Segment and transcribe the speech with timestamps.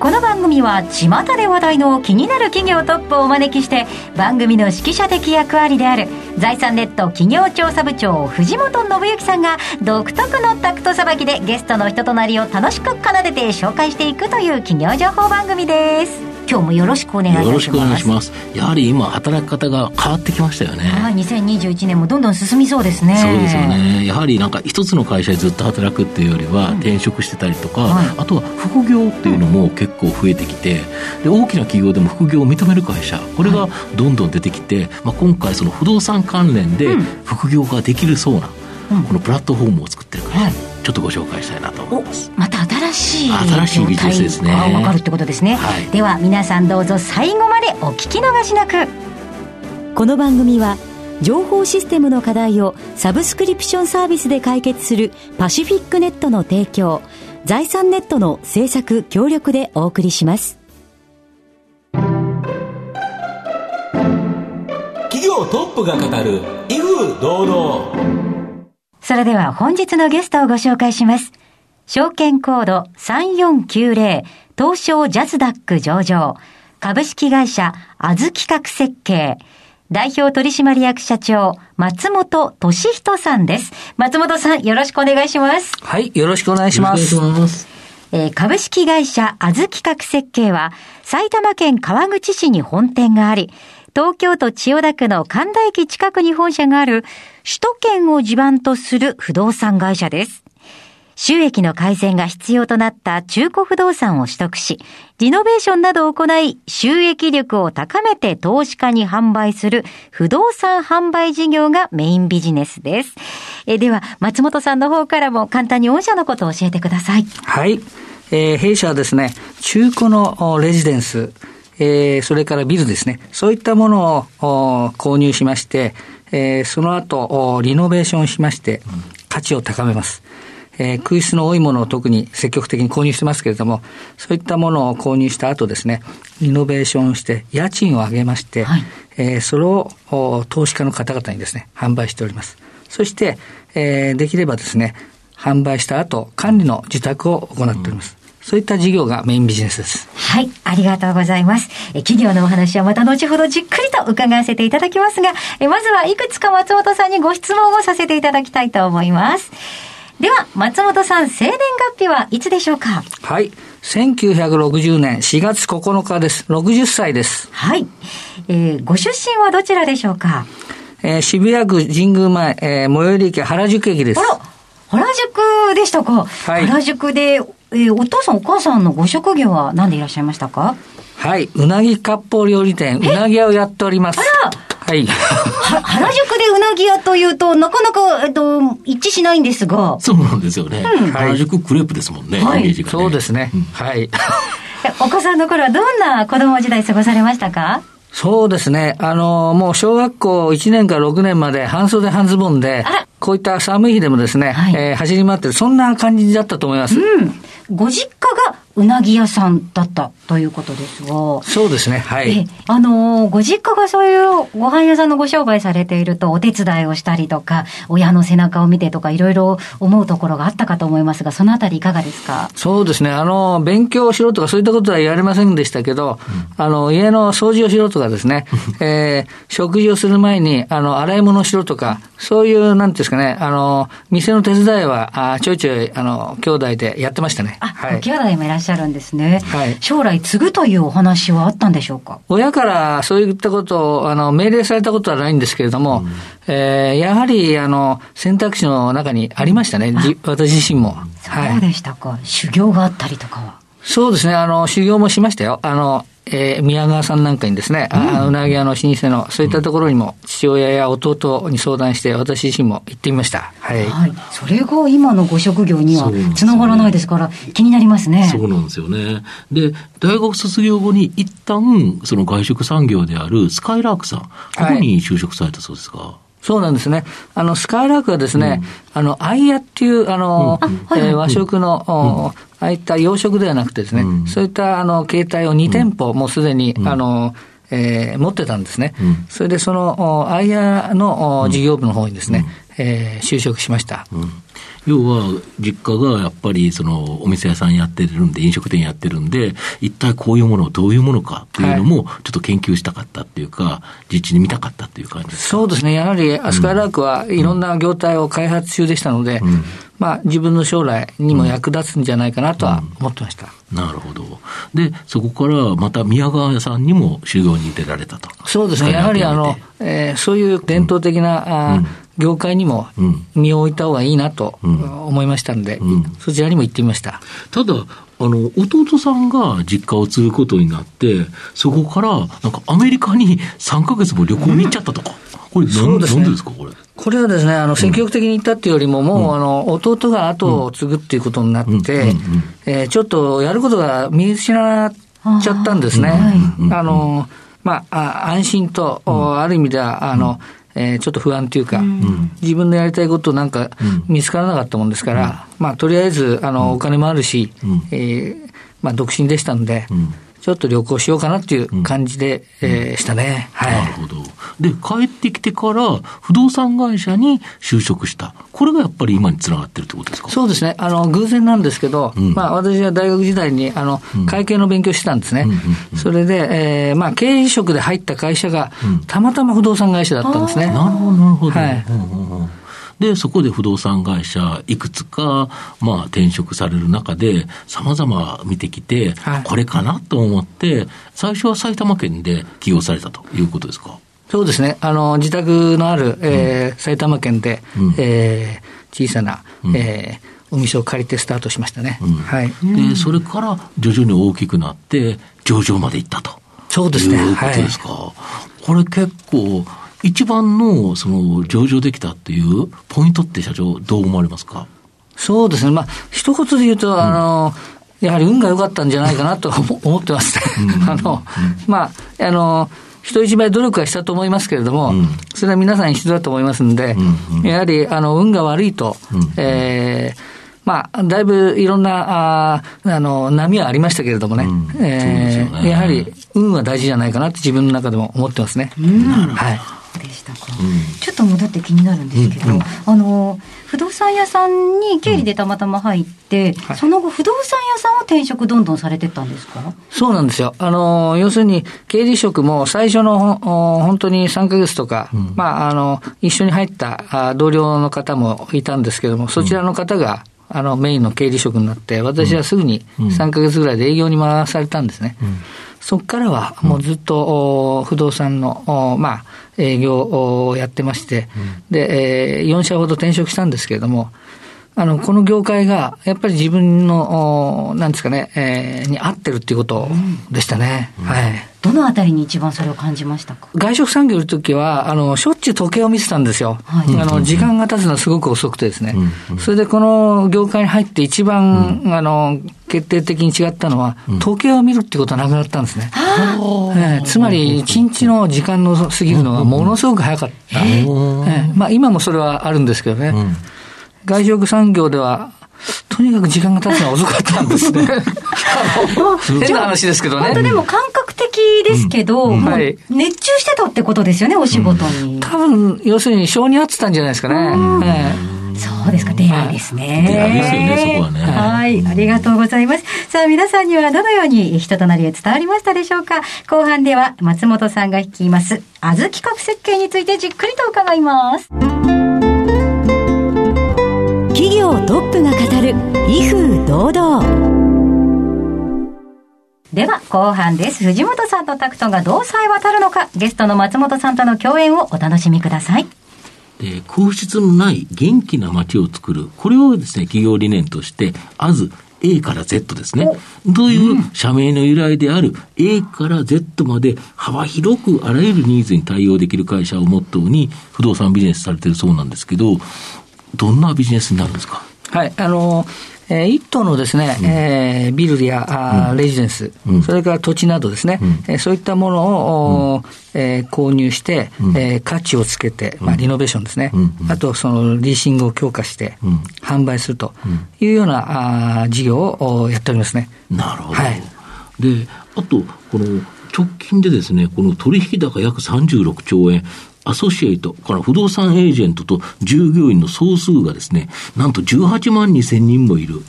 [0.00, 3.84] この番組は巷で話題の気になる企業トップをお招きして
[4.16, 6.06] 番組の指揮者的役割である
[6.38, 16.37] 財産ネット企業調査部長藤本信之さんが独特のタクトさばきでゲストの人となりを楽しく奏でて紹介していくという企業情報番組です。
[16.50, 17.46] 今日もよろしくお願いします。
[17.46, 18.32] よろしくお願いします。
[18.54, 20.84] やはり今働き方が変わってきましたよね。
[20.84, 23.16] はい2021年もどんどん進みそうですね。
[23.16, 24.06] そうですよね。
[24.06, 30.80] やはりなんか一つの会社でずっと働くっていうよりは転職してたりとか、うんはい、あとは副業っていうのも結構増えてきて
[31.22, 38.48] で大きな企業でも副業を認める会社これがどんどん出てきて、まあ、今回その不動産関連で副業ができるそうな、
[38.92, 40.52] うん、このプラットフォームを作ってる会社、はい。
[40.88, 42.32] ちょっとご紹介したいなと思います。
[42.34, 44.50] また新しい新しいビジネスですね。
[44.72, 48.88] 分かるってことですね、はい、では皆さんどうぞ最後までお聞き逃しなく。
[49.94, 50.76] この番組は
[51.22, 57.02] 情報システムの課題をサブスクリプションサービスで解決するパシフィックネットの提供
[57.44, 60.58] 財産ネットの制作協力でお送りします。
[65.10, 67.92] 企業トップが語る威風堂々。
[69.00, 71.32] それでは本日のゲストをご紹介します。
[71.88, 74.22] 証券コード3490
[74.58, 76.36] 東証ジャズダック上場
[76.80, 79.38] 株式会社あず企画設計
[79.90, 83.72] 代表取締役社長松本俊人さんです。
[83.96, 85.72] 松本さんよろしくお願いします。
[85.80, 87.16] はい、よろしくお願いします。
[88.12, 93.50] えー、株式会社あず企画設計は埼玉県川口市に本店があり、
[93.96, 97.02] 東京都千代田区の神田駅近くに本社がある
[97.44, 100.44] 首都圏を地盤とする不動産会社です。
[101.20, 104.78] 収益の改善が必要となった中古不動産を取得し、
[105.18, 113.16] リノベーションなどを行い、収益力を高めて投資家に販売する不動産販売事業がメインビジネスです。
[113.66, 117.26] えでは、松本さんの方からも簡単に御社のことを教えてください。
[117.42, 117.80] はい。
[118.30, 121.32] えー、弊社はですね、中古のレジデンス、
[121.80, 123.18] えー、それからビルですね。
[123.32, 125.94] そういったものを購入しまして、
[126.30, 128.82] えー、その後、リノベーションしまして、
[129.28, 130.22] 価値を高めます。
[130.78, 133.82] えー、空室の多いものを特に積極的に購入してますけれども、
[134.16, 136.02] そういったものを購入した後ですね、
[136.40, 138.84] リノベーションして、家賃を上げまして、はい、
[139.16, 139.90] えー、それを
[140.48, 142.56] 投資家の方々にですね、販売しております。
[142.88, 143.38] そして、
[143.74, 144.94] えー、できればですね、
[145.36, 148.18] 販売した後、管理の受託を行っております。
[148.48, 150.08] そういった事業がメインビジネスです。
[150.14, 151.68] はい、ありがとうございます。
[151.92, 159.50] え企業のお話はまた後ほどじっくりと伺わせていただきますが、えまずはいくつか松本さんにご質問をさせていただきたいと思います。
[160.20, 161.56] では、松本さん、生年
[161.96, 163.04] 月日はいつでしょうか？
[163.22, 163.52] はい。
[163.82, 166.44] 1960年4月9日です。
[166.48, 167.48] 60歳です。
[167.52, 167.86] はい。
[168.48, 170.44] えー、ご出身はどちらでしょうか？
[171.04, 174.20] えー、渋谷区神宮前、えー、最寄り駅原宿駅です。
[174.20, 174.40] あら、
[174.88, 177.40] 原宿でしたか、はい、原宿で
[177.70, 180.74] えー、お父さんお母さんのご職業は何でいらっしゃいましたか？
[181.18, 184.18] はい、うなぎ割烹料理店、うなぎ屋をやっております。
[184.18, 184.28] あら
[184.88, 185.06] はい。
[185.06, 189.98] は、原宿でうなぎ屋というと、なかなか、えっと、一致しないんですが。
[190.00, 190.82] そうなんですよね。
[190.82, 193.50] うん、原宿クレープですもんね、はい、イメージが、ね、そうですね。
[193.54, 194.08] うん、はい。
[194.98, 197.82] お子さんの頃はどんな子供時代過ごされましたか？
[198.12, 198.96] そうですね。
[198.98, 202.86] あの、もう小学校1年から6年まで半袖半ズボンで、
[203.20, 206.98] こういった寒い日でもですね、はい、えー、走り回ってる、そんな感じだったと思います。
[206.98, 207.34] うん。
[207.70, 208.47] ご実家が
[208.78, 211.42] うなぎ屋さんだったということですが。
[211.42, 212.46] そうですね、はい。
[212.68, 222.50] あの、ご実家がそういうご飯屋さんのご商売されていると、お手伝いをしたりとか、親の背中を見てとか、いろいろ思うところがあったかと思いますが、そのあたりいかがですか？
[222.54, 226.20] そうですね、あの、勉強しろとかそういったことは言われませんでしたけど、
[226.58, 228.44] うん、あの、家の掃除をしろとかですね、
[228.80, 237.56] えー、食事をする前に、あの、洗い物をしろとか、そういう、なんですかね、あの、店の手伝いは、あちょいちょい、あの、兄弟でやってましたね。
[237.60, 239.40] あ、はい、兄弟もいらっしゃるんですね。
[239.44, 239.76] はい。
[239.80, 242.20] 将来継ぐというお話はあったんでしょうか？
[242.28, 246.08] 親からそういったことを、あの、命令されたことはないんですけれども、うん、
[246.46, 249.92] えー、やはり、あの、選択肢の中にありましたね、
[250.22, 250.96] 私自身も。
[251.22, 253.54] そうでしたか、はい、修行があったりとかは？
[253.82, 255.60] そうですね、あの、修行もしましたよ。
[255.62, 263.52] あの、えー、宮川さんなんかにですね、うん、あうなぎ屋の老舗の、そういったところにも、父親や弟に相談して、私自身も行ってみました。
[263.60, 263.86] はい。
[263.86, 268.28] はい、それが今のご職業にはつながらないですから、気になりますね。
[268.30, 269.22] そうなんですよね。
[269.50, 277.04] で、大学卒業後に一旦、その外食産業であるスカイラークさん、ここに就職されたそうですか、はいそうなんですね。
[277.34, 278.62] あの、スカイラークはですね、
[278.94, 280.60] あの、アイヤっていう、あの、
[280.96, 287.34] え和食の、ああいった洋食ではなくてですね、そういったあの携帯を2店舗、もうすでに、あの、
[287.70, 288.94] えー、持ってたんですね。
[289.28, 292.46] それでその、アイヤの事業部の方にですね、
[292.78, 294.06] えー、就職しました。
[294.86, 309.64] 要は、実家がやっぱりそのお店屋さんやってるんで、飲食店やってるんで、一体こういうものをどういうものかっていうのも、ちょっと研究したかったっていうか、実地に見たかったっていう感じですそうですね、やはりアスカイラークはいろんな業態を開発中でしたので、うん。
[309.98, 313.48] まあ、自分の将来にも役立つんじゃないかなとは思ってました。
[313.72, 314.38] うん、なるほど。
[314.72, 318.28] で、そこからまた宮川さんにも修行に出られたと。
[318.46, 318.92] そうですね。
[318.92, 321.84] やはりあの、えー、そういう伝統的な、うん、あ
[322.18, 322.88] 業界にも
[323.34, 327.20] 身を置いた方がいいなと思いましたんで、うん、そちらにも行ってみました。
[327.50, 327.74] ただ、
[328.20, 335.12] あの、弟さんが実家を継ぐことになって、そこから、なんかアメリカに3か月も旅行に行っちゃったとか。
[335.50, 336.72] これなんでですか、これ？
[336.96, 342.12] これはですね、あの、積極的に言ったっていうよりも、もう、あの、弟が後を継ぐっていうことになって、
[342.66, 344.52] えちょっとやることが見失
[344.86, 344.92] っ
[345.40, 346.12] ちゃったんですね。
[346.72, 347.28] あの、
[347.62, 350.40] まあ、安心と、ある意味では、あの、
[350.78, 353.70] えー、ちょっと不安というか、うん、自分のやりたいことなんか
[354.06, 359.86] 見つからなかったもんですから、うん、まあ、とりあえず、あの、お金もあるし、うん、えー、まあ、独身でしたんで、
[360.48, 363.50] ちょっと旅行しようかなっていう感じで、うん、えー、したね。
[363.52, 363.72] はい。
[363.82, 364.22] なるほど。
[364.58, 368.34] で、帰ってきてから不動産会社に就職した。
[368.50, 370.30] これがやっぱり今につながってるってことですか？
[370.30, 370.74] そうですね。
[370.78, 375.46] あの、偶然なんですけど、うん、まあ私は大学時代に、あの、会計の勉強してたんですね。
[375.94, 378.72] それで、えー、まあ経営職で入った会社が、
[379.06, 380.68] たまたま不動産会社だったんですね。
[380.68, 381.60] なるほど、なるほど。
[381.60, 381.84] はい。
[382.98, 385.48] で、そこで不動産会社いくつか、
[385.80, 393.98] まあ、転職される中で、様々見てきて、はい、これかなと思って、最初は埼玉県で起業されたということですか？
[394.28, 394.76] そうですね。
[394.80, 401.98] あの、自宅のある、えー、うん、埼玉県で、うん、えー、小さな、うん、えーお店を借りてスタートしましたね。
[402.00, 402.50] うん、はい。
[402.62, 406.40] で、それから徐々に大きくなって、上場まで行ったと。
[406.70, 407.18] そうですね。
[407.18, 407.88] いうことですか？
[407.90, 408.14] は
[408.58, 409.66] い、これ結構、
[410.02, 414.66] 一番のその上場できたっていうポイントって社長、どう思われますか？
[415.16, 417.52] そうですね、まあ一言で言うと、あの、
[418.00, 419.50] うん、やはり運が良かったんじゃないかなと
[419.82, 420.44] 思ってますね。
[420.88, 421.22] あの、
[421.66, 422.70] まあ、あの、
[423.02, 427.38] 人一倍努力はしたと思いますけれども、うん、それは皆さん一緒だと思いますんで、うん。
[427.38, 438.70] うん、やはりあの運が悪いと、うん、えーまあ、だいぶいろんな、ああの、波はありましたけれどもね、うん、えーね、やはり運は大事じゃないかなって自分の中でも思ってますね。
[438.78, 439.60] うん、はい。
[440.28, 446.60] たか、うん、ちょっと戻って気になるんですけど、うんうん、あの不動産屋さんに経理でたまたま入って、うん。
[446.62, 449.74] はい、その後不動産屋さんを転職どんどんされてったんですか？
[449.90, 450.54] そうなんですよ。
[450.58, 465.16] あの要するに経理職も最初の本当に3か月とか、うん、まああの一緒に入った同僚の方もいたんですけどもそちらの方が、あのメインの経理職になって、私はすぐに3か月ぐらいで営業に回されたんですね。
[465.92, 468.62] うんそこからはもうずっと不動産の、
[468.98, 469.24] まあ、
[469.56, 471.28] 営業をやってまして、
[471.70, 474.10] で、え4社ほど転職したんですけれども、
[474.80, 479.88] あの、この業界が、やっぱり自分の、なんですかね、えー、に合ってるっていうこと
[480.30, 480.92] でしたね。
[481.00, 481.32] うん、はい。
[481.62, 483.48] どのあたりに一番それを感じましたか？
[483.56, 486.60] 外食産業の時は、あの、しょっちゅう時計を見てたんですよ。
[486.64, 488.94] はい、あの、時間が経つのはすごく遅くてですね。
[489.32, 492.38] うん、それでこの業界に入って一番、うん、あの、
[492.68, 495.90] 決定的に違ったのは、時計を見るっていうことはなくなったんですね。
[495.92, 500.64] えー、つまり、一日の時間の過ぎるのがものすごく早かった。
[500.64, 503.12] えー、まあ、今もそれはあるんですけどね。
[504.08, 505.30] 外食産業では、
[505.90, 507.86] とにかく時間が経つのは遅かったんですね。
[509.46, 510.26] 変な話ですけどね。
[510.26, 515.16] 本当でも感覚的ですけど、うんはい、熱中してたってことですよね、お仕事に。
[515.16, 518.34] うん、多分、要するに性に合ってたんじゃないですかね。
[518.56, 520.04] そうですか、出会いですね。
[520.08, 521.20] 出会いですよね、そこはね。
[521.20, 522.84] はい、ありがとうございます。
[523.08, 531.48] さあ、皆さんにはどのように人となりへ伝わりましたでしょうか後半では、松本さんが率います、あず企画設計についてじっくりと伺います。
[534.48, 535.74] 企業トップが語る
[536.08, 537.22] 威風堂々。
[539.74, 540.84] では後半です。
[540.84, 543.10] 藤本さんとタクトがどうさえ渡るのか。
[543.14, 545.86] ゲストの松本さんとの共演をお楽しみください。
[546.60, 549.28] で空室のない元気な街を作る。
[549.36, 553.06] これをですね企業理念としてあず A から Z ですね。
[553.54, 562.56] という社名の由来である A から Z まで幅広くあらゆるニーズに対応できる会社をモットーに不動産ビジネスされてるそうなんですけど、
[563.34, 564.62] どんなビジネスになるんですか？
[564.90, 565.66] はい、あの、
[566.08, 572.82] えー、一棟のですね、うん、えー、ビルや、あレジデンス、うん、それから土地などですね、うん、えー、そういったものを、
[573.14, 576.72] うん、えー、購入して、うん、えー、価値をつけて、まあ、リノベーションですね、
[577.10, 578.96] あとそのリーシングを強化して、
[579.42, 580.14] 販売すると
[580.60, 583.10] いうような、あ事業をやっておりますね。
[583.30, 583.74] なるほど。
[583.74, 584.02] はい、
[584.58, 585.84] で、あと、この
[586.34, 589.44] 直近でですね、この取引高約36兆円、
[589.88, 595.96] アソシエイトから不動産エージェントと従業員の総数がですね、なんと18万2千人もいる。
[595.96, 596.02] うん、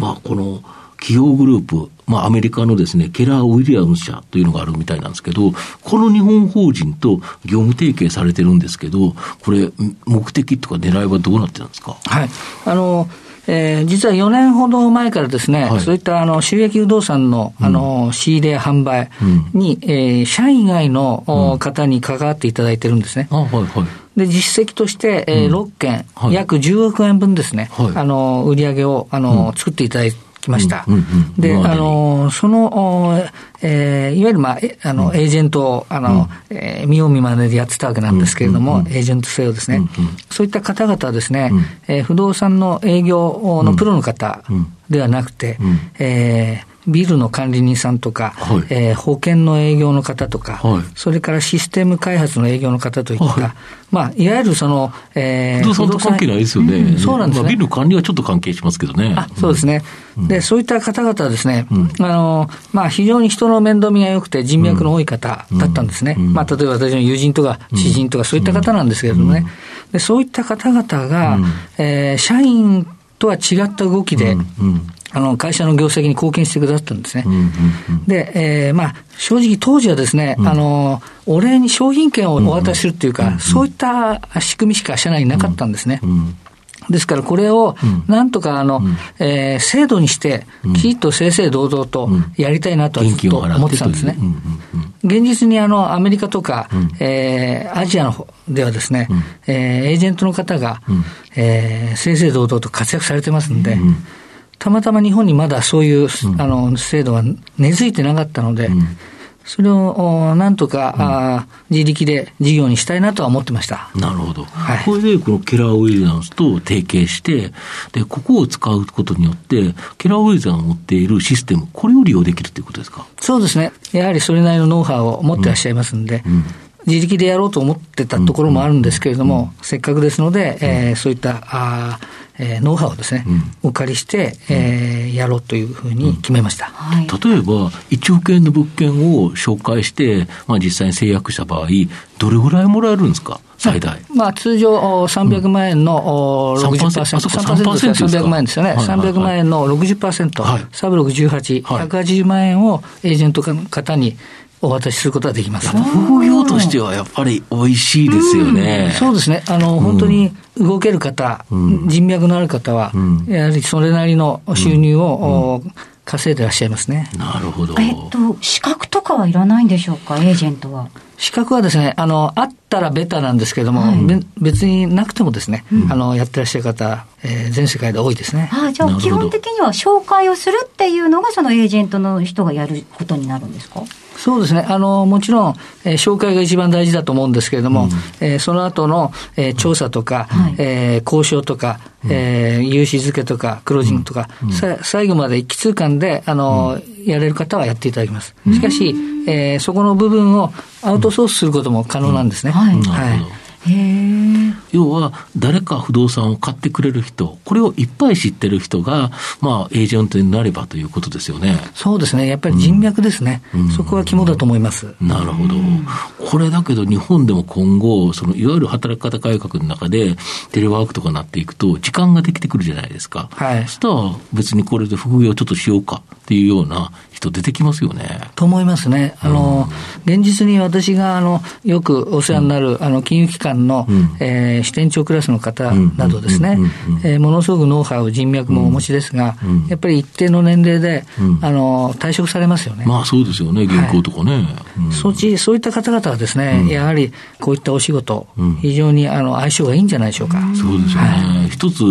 [0.00, 0.62] まあ、この
[1.00, 9.72] 企業グループ、まあ、アメリカのですね、ケラー・ウィリアムス社というのがあるみたいなんですけど、この日本法人と業務提携されてるんですけど、これ、
[10.06, 11.96] 目的とか狙いはどうなってるんですか？
[12.04, 12.28] はい。
[12.66, 13.08] あの、
[13.46, 19.10] えー、実は4年ほど前からですね、はい、そういったあの収益不動産のあの、うん、仕入れ販売
[19.52, 23.28] に、うん、えー、社員以外の、うん、方に関わっていただいてるんですね。
[23.30, 30.84] はいはい、で、実績として、えー、6件、はい、約10億円分ですね、はい、あの、売り上げを、あの、作っていただいて、きました。
[31.38, 33.24] で、あの、その、
[33.62, 39.80] えー、いわゆる、まあ、あの、エージェントを、あの、うん、えー、見よう見まねでやってたわけなんですけれども、エージェント制をですね、
[40.30, 44.42] そういった方々はですね、うん、えー、不動産の営業のプロの方
[44.90, 53.52] ではなくて、うん、えービルの管理人さんとか、はい、えー、保険の営業の方とか、はい、それからシステム開発の営業の方といった、はい
[53.92, 56.78] まあ、いわゆるその、えー、不動産と関係ないですよね。
[56.78, 57.50] うん、そうなんですね、まあ。
[57.50, 59.14] ビルの管理はちょっと関係しますけどね。
[59.16, 59.82] あそうですね。
[60.16, 66.16] うん、で、そういった方々はですね、うん、あの、まあ、非常に人の面倒見が良くて人脈の多い方だったんですね。
[66.18, 69.46] まあ、例えば私の友人とか知人とかそういった方なんですけれどもね。
[69.92, 71.38] でそういった方々が、
[71.76, 72.86] えー、社員
[73.22, 74.36] とは違った動きで、
[75.12, 77.24] あの、会社の業績に貢献してくださったんですね。
[78.08, 86.00] で、えー、まあ、正直当時はですね、うん、あの、お礼に商品券をお渡しするっていうか、うんうん、そういった仕組みしか社内になかったんですね。
[86.02, 86.36] うん
[86.90, 94.16] ですから、これをなんとかあの、うん、えー、制度にして、きちっと正々堂々とやりたいなとずっと思ってたんですね。
[95.04, 101.04] 現実にあのアメリカとか、うん、えー、アジアの方ではですね、うん、えー、エージェントの方が、うん、
[101.36, 103.96] えー、正々堂々と活躍されてますんで、うん、
[104.58, 106.08] たまたま日本にまだそういう、
[106.38, 107.22] あの制度は
[107.58, 108.70] 根付いてなかったので、
[109.44, 113.90] それをなんとか、うん、あ自力で事業にしたいなとは思ってました。
[113.94, 117.52] なるほど、はい、これでこのケラー・ウィリアムスと提携して、
[117.92, 123.06] でここを使うことによって、ケラー・ウィリアムが持っているシステム、これを利用できるということですか？
[123.20, 126.22] そうですね、やはりそれなりのノウハウを持ってらっしゃいますんで。
[126.24, 126.44] うんうん
[126.86, 132.00] 自力でやろうと思ってたところもあるんですけれども、せっかくですので、えー、そういったあ
[132.38, 133.30] えー、ノウハウをですね、う
[133.68, 141.68] ん、お借りして、えー、やろうというふうに決めました、はい、例えば、1億円の物件を紹介して、まあ、実際に制約した場合、
[142.18, 144.00] どれぐらいもらえるんですか、最大。
[144.14, 154.16] まあ、通常300万円の60%、うん、3%, です300万円ですよね、はいはいはい、300万円の60%、はい、サブ68、はい、180万円をエージェントの方に
[154.62, 155.68] お渡しすることができます。
[155.76, 158.92] 副業としてはやっぱり美味しいですよね。
[158.94, 159.42] うそうですね。
[159.48, 165.62] あの、本当に動ける方、うん、人脈のある方は、うん、やはりそれなりの収入を、
[166.04, 167.08] 稼いでらっしゃいますね。
[167.16, 167.76] なるほど。
[167.78, 170.88] えっと、資格とかはいらないんでしょうか、エージェントは。
[171.16, 173.96] 資格はですね、あの、あったらベタなんですけれども、はい、
[174.40, 178.50] 別になくてもですね、うん、あの、やってらっしゃる方、えー、全世界で多いですね。
[178.52, 183.82] あじゃあ、基本的には紹介をするっていうのが、そのエージェントの人がやることになるんですか？
[184.22, 184.64] そうですね。
[184.68, 198.36] あの、もちろん、えー、紹介が一番大事だと思うんですけれども、うん、えー、その後の、えー、調査とか、はい、えー、交渉とか、うん、えー、融資付けとか、クロージングとか、うん、さ最後まで一気通貫で、あの、やれる方はやっていただきます。
[198.46, 198.94] しかし、
[199.26, 200.52] えー、そこの部分を
[200.82, 202.52] アウトソースすることも可能なんですね。
[202.52, 202.76] はい。
[202.76, 203.41] はい
[204.72, 211.56] 要は、誰か不動産を買ってくれる人、これをいっぱい知ってる人が、まあ、エージェントになればということですよね。
[211.74, 212.26] そうですね。
[212.26, 213.42] やっぱり人脈ですね。
[213.54, 214.94] うん、そこは肝だと思います。
[215.00, 215.54] なるほど。
[216.26, 220.16] これだけど、日本でも今後、その、いわゆる働き方改革の中で、
[220.50, 223.28] テレワークとかなっていくと、時間ができてくるじゃないですか。
[223.32, 223.62] はい。
[223.66, 223.94] そしたら、
[224.32, 228.20] 別にこれで副業ちょっとしようかっていうような人出てきますよね。
[228.36, 229.14] と思いますね。
[229.20, 229.68] あの、
[230.06, 236.58] うん、現実に私が、あの、よくお世話になる、あの、金融機関の、うん、えー、支店長クラスの方などですね、
[237.04, 239.36] えものすごくノウハウ、人脈もお持ちですが、
[239.68, 241.04] やっぱり一定の年齢で、
[241.40, 242.84] あの、退職されますよね。
[242.86, 244.46] まあそうですよね、銀行とかね。
[244.90, 248.26] そっち、そういった方々はですね、やはりこういったお仕事、
[248.60, 250.40] 非常にあの相性がいいんじゃないでしょうか。
[250.54, 251.41] そうですよね。
[251.52, 251.84] 一つ、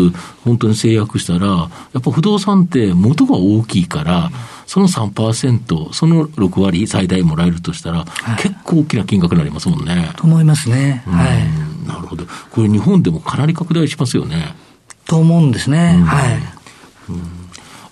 [0.43, 4.31] 本当に制約したら、やっぱ不動産って元が大きいから、
[4.65, 10.11] その3%、その6割最大もらえるとしたら、はい、結構大きな金額になりますもんね。
[10.17, 11.03] と思いますね。
[11.07, 11.87] はい。
[11.87, 12.25] なるほど。
[12.51, 14.55] これ日本でもかなり拡大しますよね。
[15.05, 16.01] と思うんですね。
[16.05, 16.39] はい。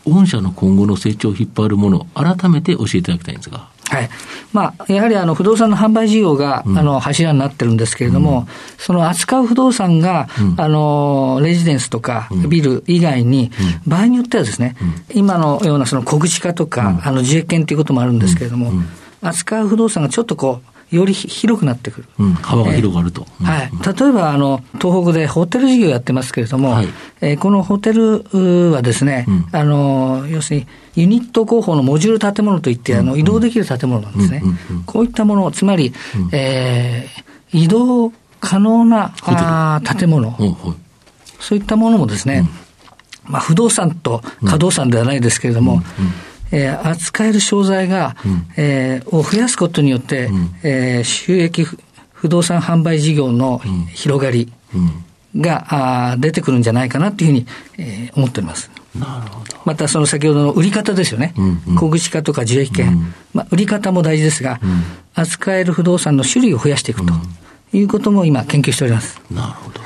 [0.10, 3.68] 御社の今後の成長を引っ張るもの、改めて教えていただきたいんですが。
[3.90, 4.10] はい。
[4.54, 13.52] まあ、やはりあの、不動産の販売事業が、うん、あの、柱になってるんですけれども、うん、その扱う不動産が、うん、あの、レジデンスとか、ビル以外に、
[13.88, 14.76] 場合によってはですね、
[15.14, 18.72] 今のようなその小口化とか、あの、自衛権ということもあるんですけれども、
[19.22, 22.08] 扱う不動産がちょっとこう、より広くなってくる。
[22.18, 23.26] うん、幅が広がると。
[23.42, 24.00] えー、はい。
[24.00, 26.88] 例えば、あの、東北でホテル事業やってますけれども、はい、
[27.22, 28.24] えー、このホテル
[28.72, 34.42] はですね、うん、あの、要するに、ユニット工法のモジュール建物といって、あの、移動できる建物なんですね。
[34.86, 40.36] こういったもの、つまり、うん、えー、移動可能なあ建物、
[41.40, 42.50] そういったものもですね、
[43.26, 45.82] まあ、不動産と可動産ではないですけれども、うん
[46.52, 51.66] えー、扱える商材が、うん、えー、を増やすことによって、うん、えー、収益
[52.14, 53.62] 不動産販売事業の
[53.94, 54.52] 広がり
[55.36, 55.78] が、うん、
[56.12, 58.72] あ出てくるんじゃないかなというふうに、えー、思っております。
[58.96, 59.58] なるほど。
[59.66, 61.34] またその先ほどの売り方ですよね。
[61.38, 67.14] うんうん、小口化とか受益権、うん、まあ、売り方も大事ですが、うん、扱える不動産の種類を増やしていくと
[67.72, 69.22] いうことも今研究しております。
[69.32, 69.82] なるほど。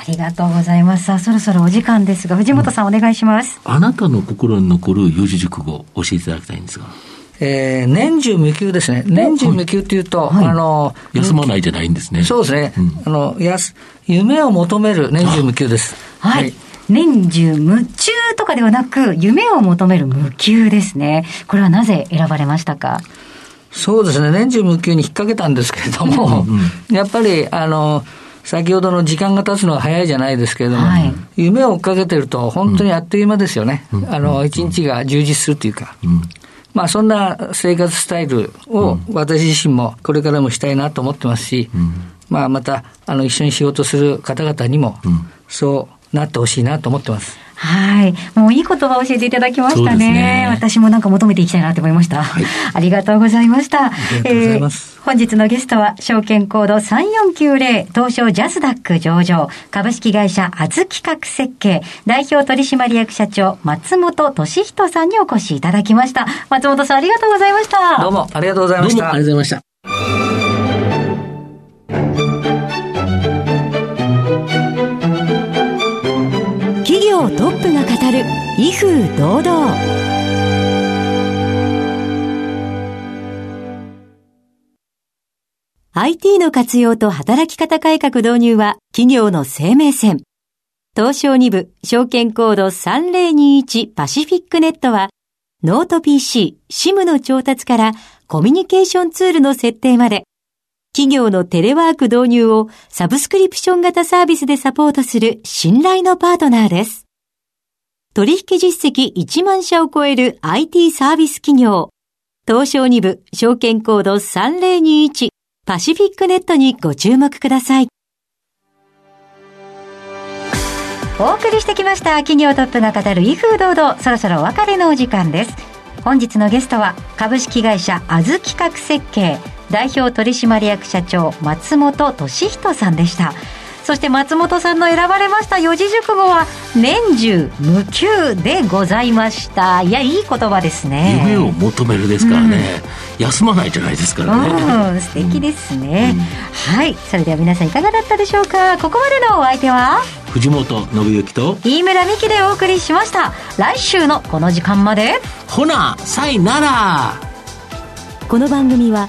[0.00, 1.04] ありがとうございます。
[1.04, 3.60] さあ、そろそろお時間ですが、藤本さん、お願いします。
[3.64, 6.86] あなたの心に残る四字熟語、教えていただきたいんですが。
[7.38, 9.04] えー、年中無休ですね。
[9.06, 12.24] 年中無休っていうと、はい、あの、休まないじゃないんですね。
[12.24, 12.72] そうですね。
[12.78, 13.74] うん、あの、やす、
[14.06, 15.94] 夢を求める年中無休です。
[16.20, 16.54] はい、はい
[16.88, 21.24] 年中夢中とかではなく、夢を求める無休ですね。
[21.46, 23.00] これはなぜ選ばれましたか？
[23.70, 24.32] そうですね。
[24.32, 28.02] 年中無休に引っ掛けたんですけれども、うんうん、やっぱり、あの、
[28.50, 33.86] 先ほどの時間が経つのが早いじゃないですけれども、はい、夢を追っかけてると、本当にあっという間ですよね。
[33.92, 35.96] うん、あの、一日が充実するというか。
[36.02, 36.22] うん、
[36.74, 41.92] まあ、そんな生活スタイルを私自身もこれからもしたいなと思ってますし、うん、
[42.28, 44.98] まあ、また、あの、一緒に仕事する方々にも、
[45.46, 47.38] そうなってほしいなと思ってます。
[47.62, 48.14] はい。
[48.34, 50.12] もういい言葉を教えていただきましたね。
[50.12, 52.22] ね私もなんか求めていきたいなと思いました。
[52.22, 53.84] はい、ありがとうございました。
[53.84, 54.96] ありがとうございます。
[54.98, 66.26] えー、本日のゲストは、証券コード3490東証ジャスダック上場、株式会社あず企画設計、代表取締役社長、松本俊人さんにお越しいただきました。
[66.48, 68.02] 松本さんありがとうございました。
[68.02, 69.02] どうもありがとうございました。
[69.02, 69.69] どうもありがとうございました。
[77.28, 78.24] トップが語る
[78.58, 79.76] 威風堂々
[85.92, 90.22] ？IT の活用と働き方改革導入は企業の生命線。
[90.96, 95.10] 東証2部証券コード3021パシフィックネットは
[95.62, 97.92] ノート PC、SIM の調達から
[98.26, 100.24] コミュニケーションツールの設定まで
[100.92, 107.09] 企業のテレワーク導入をサブスクリプション型サービスでサポートする信頼のパートナーです。
[108.12, 111.90] 取引実績1万社を超える IT サービス企業。
[112.44, 115.28] 東証2部証券コード3021
[115.64, 117.88] パシフィックネットにご注目ください。
[121.20, 125.54] お送りしてきました企業トップが語る威風堂々そろそろお別れのお時間です。
[126.02, 129.38] 本日のゲストは株式会社あず企画設計
[129.70, 133.34] 代表取締役社長松本俊人さんでした。
[133.90, 139.82] そして松本さんの選ばれました四字熟語は年中無休でございました。
[139.82, 141.24] いやいい言葉ですね。
[141.26, 142.82] 夢を求めるですからね、
[143.18, 146.94] うん、休まないじゃないですからね、うん、素敵ですね、うん、はい。
[146.94, 148.78] それでは皆さんいかがだったでしょうか？
[148.78, 150.02] ここまでのお相手は？
[150.30, 153.32] 藤本信之と飯村美希でお送りしました。
[153.58, 155.20] 来週のこの時間まで。
[155.48, 157.14] ほなさいなら。
[158.28, 159.08] この番組は